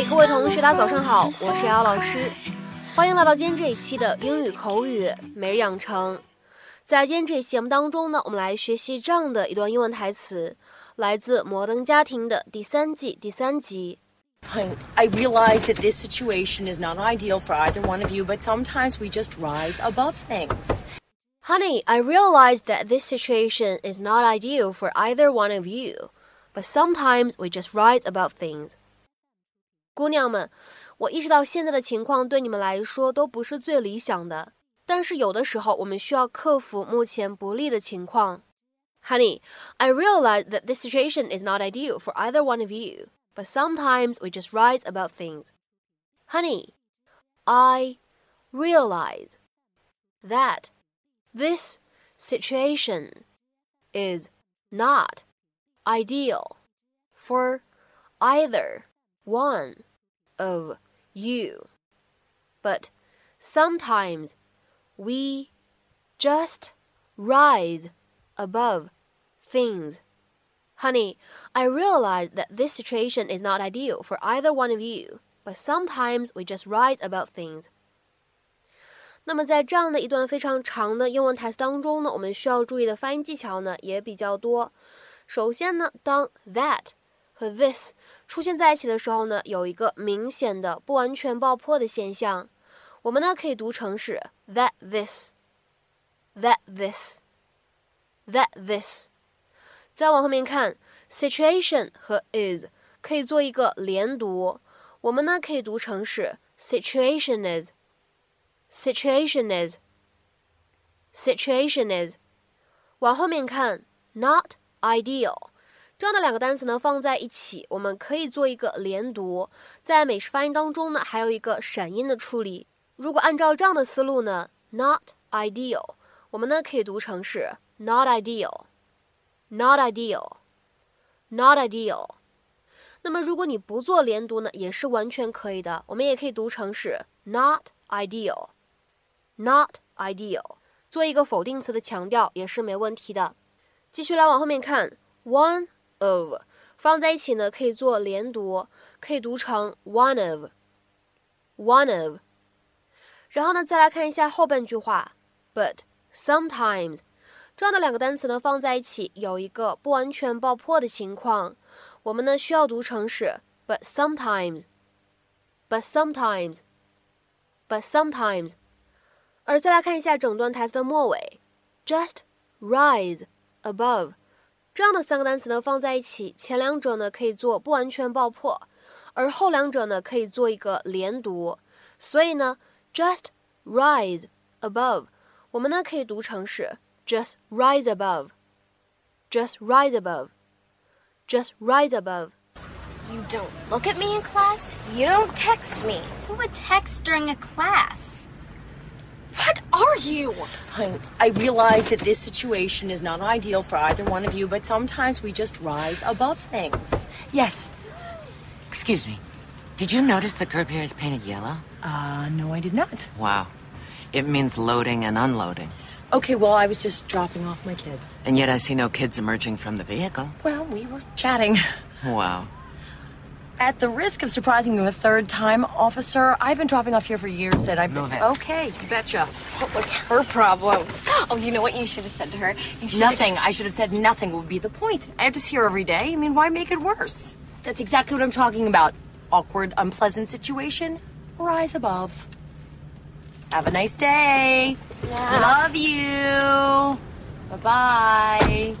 [0.00, 2.32] 嗨，各位同学，大家早上好，我是姚老师，
[2.94, 6.18] 欢迎来到今天这一期的英语口语每日养成。
[6.86, 10.56] 在今天这期节目当中呢，我们来学习这样的一段英文台词，
[10.96, 13.98] 来自《摩登家庭》的第三季第三集。
[14.94, 19.10] I realize that this situation is not ideal for either one of you, but sometimes we
[19.10, 20.82] just rise above things.
[21.42, 26.08] Honey, I realize that this situation is not ideal for either one of you,
[26.54, 28.76] but sometimes we just rise above things.
[29.93, 30.49] 姑娘们，
[30.97, 34.53] 我意识到现在的情况对你们来说都不是最理想的，
[34.85, 38.41] 但是有的时候我们需要克服目前不利的情况。
[39.07, 39.41] Honey,
[39.77, 44.15] I realize that this situation is not ideal for either one of you, but sometimes
[44.19, 45.49] we just rise above things.
[46.27, 46.73] Honey,
[47.45, 47.99] I
[48.51, 49.37] realize
[50.27, 50.69] that
[51.33, 51.79] this
[52.17, 53.25] situation
[53.93, 54.29] is
[54.71, 55.23] not
[55.85, 56.57] ideal
[57.13, 57.61] for
[58.19, 58.85] either
[59.29, 59.83] one
[60.37, 60.77] of
[61.13, 61.67] you.
[62.61, 62.89] But
[63.39, 64.35] sometimes
[64.97, 65.51] we
[66.17, 66.71] just
[67.17, 67.89] rise
[68.35, 68.89] above
[69.43, 69.99] things.
[70.79, 71.17] Honey,
[71.53, 76.31] I realize that this situation is not ideal for either one of you, but sometimes
[76.35, 77.67] we just rise above things.
[79.27, 84.71] 那么在这样的一段非常长的英文台词当中呢，我们需要注意的发音技巧呢也比较多。
[85.25, 86.89] 首先呢，当 that
[87.40, 87.92] 和 this
[88.28, 92.50] 出现在一起的时候呢，有一个明显的不完全爆破的现象。
[93.00, 99.06] 我们呢可以读成是 that this，that this，that this。
[99.94, 100.76] 再往后面看
[101.10, 102.66] ，situation 和 is
[103.00, 104.60] 可以做一个连读，
[105.00, 107.62] 我们呢可以读成是 situation
[108.68, 109.48] is，situation
[111.14, 112.16] is，situation is。
[112.98, 115.49] 往后面看，not ideal。
[116.00, 119.50] 这样的两个单词呢放在一起，我们可以做一个连读。
[119.84, 122.66] 在美式发音当中呢，还有一个闪音的处理。
[122.96, 125.96] 如果按照这样的思路呢，not ideal，
[126.30, 132.08] 我们呢可以读成是 not ideal，not ideal，not ideal。
[133.02, 135.84] 那么如果你不做连读呢，也是完全可以的。
[135.88, 140.56] 我们也可以读成是 not ideal，not ideal，
[140.90, 143.34] 做一个否定词的强调也是没问题的。
[143.92, 144.96] 继续来往后面看
[145.26, 145.68] ，one。
[146.00, 146.42] Of
[146.76, 148.66] 放在一起呢，可以做连读，
[149.00, 152.18] 可以读成 one of，one of。
[153.28, 155.12] 然后呢，再来看一下后半句话
[155.54, 155.78] ，but
[156.12, 156.98] sometimes
[157.56, 161.54] 这样的两个单词呢放在一起有一个不完全爆破的情况，
[162.02, 168.52] 我们呢需要读成是 but sometimes，but sometimes，but sometimes。
[169.44, 171.40] 而再来看一下整段台词的末尾
[171.84, 172.18] ，just
[172.60, 173.26] rise
[173.62, 174.14] above。
[174.72, 178.62] 这样的三个单词呢放在一起，前两者呢可以做不完全爆破，
[179.14, 181.58] 而后两者呢可以做一个连读。
[181.98, 182.56] 所以呢
[182.94, 183.26] ，just
[183.64, 184.24] rise
[184.60, 185.06] above，
[185.50, 192.30] 我们呢可以读成是 just rise above，just rise above，just rise above。
[193.12, 194.74] You don't look at me in class.
[194.94, 196.00] You don't text me.
[196.28, 198.22] Who would text during a class?
[199.36, 200.34] What are you?
[200.76, 204.66] I, I realize that this situation is not ideal for either one of you, but
[204.66, 207.06] sometimes we just rise above things.
[207.32, 207.70] Yes.
[208.68, 209.18] Excuse me.
[209.76, 211.56] Did you notice the curb here is painted yellow?
[211.82, 213.08] Uh, no, I did not.
[213.18, 213.46] Wow.
[214.12, 215.70] It means loading and unloading.
[216.12, 218.18] Okay, well, I was just dropping off my kids.
[218.24, 220.28] And yet I see no kids emerging from the vehicle.
[220.42, 221.58] Well, we were chatting.
[222.04, 222.48] Wow.
[223.60, 227.18] At the risk of surprising you a third time, officer, I've been dropping off here
[227.18, 228.10] for years and I've been.
[228.10, 229.26] Okay, betcha.
[229.58, 230.86] What was her problem?
[231.32, 232.54] Oh, you know what you should have said to her?
[232.98, 233.38] Nothing.
[233.38, 235.06] I should have said nothing would be the point.
[235.16, 236.12] I have to see her every day.
[236.12, 237.36] I mean, why make it worse?
[237.62, 238.94] That's exactly what I'm talking about.
[239.30, 240.98] Awkward, unpleasant situation.
[241.38, 242.26] Rise above.
[243.52, 244.76] Have a nice day.
[245.04, 245.40] Yeah.
[245.40, 246.98] Love you.
[247.62, 248.74] Bye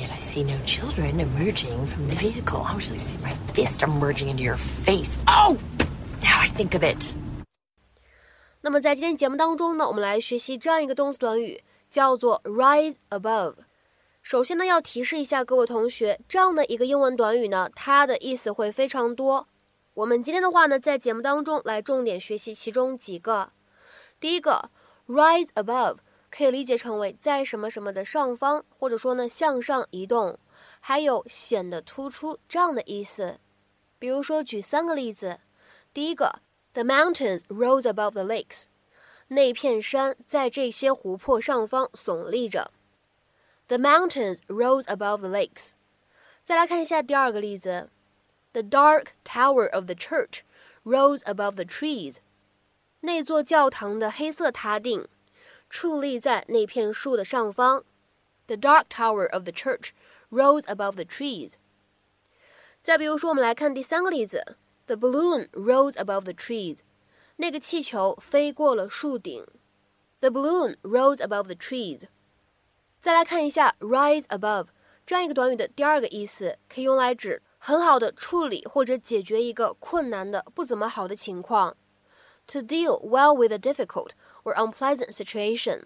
[0.00, 2.64] yet I see no children emerging from the vehicle.
[2.64, 5.18] I wish I see my fist emerging into your face.
[5.26, 5.58] Oh!
[6.22, 7.14] Now I think of it.
[8.62, 13.54] 那么在今天节目当中呢，我们来学习这样一个动词短语，叫做 rise above。
[14.22, 19.48] 首先呢，要提示一下各位同学，这样的一个英文短语呢，它的意思会非常多。
[19.94, 23.50] 我们今天的话呢，在节目当中来重点学习其中几个。
[24.20, 24.70] 第一个
[25.08, 25.96] ，rise above。
[26.30, 30.38] 可以理解成为在什么什么的上方，或者说呢向上移动，
[30.80, 33.38] 还有显得突出这样的意思。
[33.98, 35.40] 比如说，举三个例子。
[35.92, 36.40] 第一个
[36.72, 38.66] ，The mountains rose above the lakes，
[39.28, 42.70] 那片山在这些湖泊上方耸立着。
[43.66, 45.72] The mountains rose above the lakes，
[46.44, 47.90] 再来看一下第二个例子
[48.52, 50.40] ：The dark tower of the church
[50.84, 52.18] rose above the trees。
[53.00, 55.06] 那座教堂的黑色塔顶
[55.69, 57.83] 矗立在那片树的上方。
[58.47, 59.89] The dark tower of the church
[60.29, 61.53] rose above the trees。
[62.81, 66.77] 再比如说，我们来看第三个例子：The balloon rose above the trees。
[67.37, 69.45] 那个气球飞过了树顶。
[70.19, 72.03] The balloon rose above the trees。
[73.01, 74.67] 再来看一下 rise above
[75.05, 81.75] 这样一个短语的第二个意思，可以用来指很好的处理或者解决一个困难的、不怎么好的情况。
[82.47, 84.11] To deal well with a difficult
[84.43, 85.81] or unpleasant situation。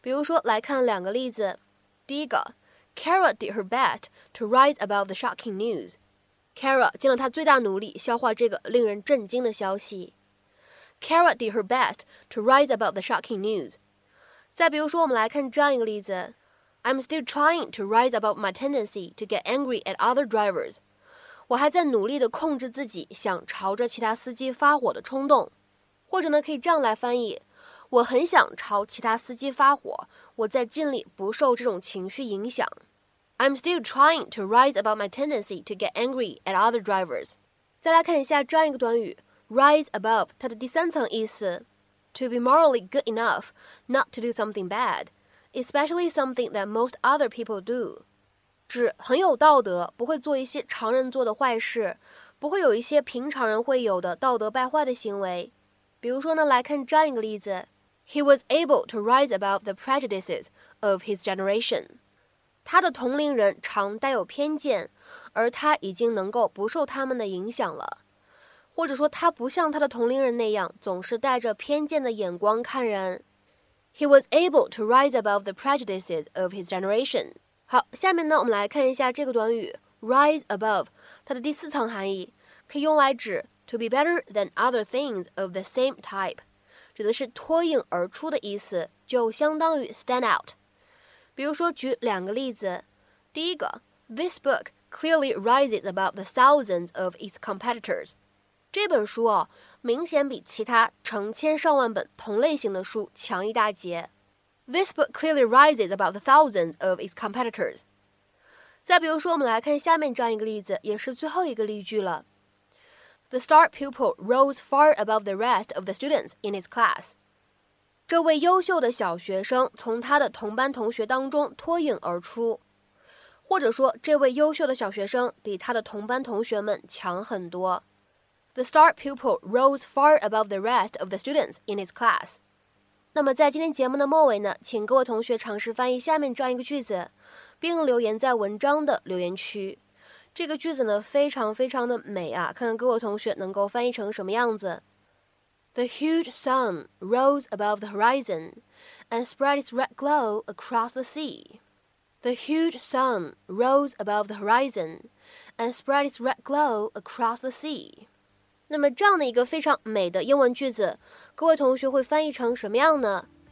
[0.00, 1.58] 比如说，来看两个例子。
[2.06, 2.54] 第一个，
[2.94, 4.04] Kara did her best
[4.34, 10.14] to rise above the shocking news。Kara 尽了她最大努力消化这个令人震惊的消息。
[11.00, 13.74] Kara did her best to rise above the shocking news。
[14.54, 16.34] 再比如说，我们来看这样一个例子：
[16.84, 20.76] I'm still trying to rise above my tendency to get angry at other drivers。
[21.48, 25.50] 我还在努力地控制自己想朝着其他司机发火的冲动。
[26.06, 27.42] 或者呢，可以这样来翻译：
[27.91, 32.65] 我很想朝其他司机发火，我在尽力不受这种情绪影响。
[33.37, 37.31] I'm still trying to rise above my tendency to get angry at other drivers。
[37.81, 39.17] 再来看一下这样一个短语。
[39.49, 41.65] Rise above，它的第三层意思
[42.13, 43.47] ，to be morally good enough
[43.87, 48.03] not to do something bad，especially something that most other people do，
[48.69, 51.97] 指很有道德，不会做一些常人做的坏事，
[52.39, 55.51] 不会有一些平常人会有的道德败坏的行为。
[55.99, 57.67] 比如说呢，来看这样一个例子
[58.10, 60.46] ：He was able to rise above the prejudices
[60.80, 61.86] of his generation。
[62.64, 64.90] 他的同龄人常带有偏见，
[65.32, 67.98] 而他已经能够不受他们的影响了。
[68.68, 73.22] 或者说，他不像他的同龄人那样总是带着偏见的眼光看人。
[73.96, 77.32] He was able to rise above the prejudices of his generation。
[77.64, 80.88] 好，下面呢，我们来看一下这个短语 rise above，
[81.24, 82.34] 它的第四层含义
[82.68, 86.38] 可以用来指 to be better than other things of the same type，
[87.01, 90.51] 指的是脱颖而出的意思，就相当于 stand out。
[91.33, 92.83] 比如说，举两个例子，
[93.33, 98.11] 第一个，This book clearly rises above the thousands of its competitors。
[98.71, 99.49] 这本书哦，
[99.81, 104.11] 明显比其他成千上万本同类型的书强一大截。
[104.67, 107.79] This book clearly rises above the thousands of its competitors。
[108.83, 112.25] 再比如说，我们来看下面这样一个例子，也是最后一个例句了。
[113.31, 117.13] The star pupil rose far above the rest of the students in his class。
[118.05, 122.59] 这位优秀的小学生从他的同班同学当中脱颖而出，
[123.41, 127.83] 或者说，这位优秀的小学生比他的同班同学们强很多。
[128.53, 132.35] The star pupil rose far above the rest of the students in his class。
[133.13, 137.11] 那么在今天节目的末尾呢，请各位同学尝试翻译下面这样一个句子，
[137.59, 139.79] 并留言在文章的留言区。
[140.34, 144.82] 这个句子呢非常非常的美啊，看看各位同学能够翻译成什么样子。
[145.74, 148.62] The huge sun rose above the horizon
[149.10, 151.60] and spread its red glow across the sea.
[152.22, 155.10] The huge sun rose above the horizon
[155.56, 158.06] and spread its red glow across the sea.
[158.68, 160.98] 那么这样的一个非常美的英文句子，
[161.34, 163.28] 各位同学会翻译成什么样呢？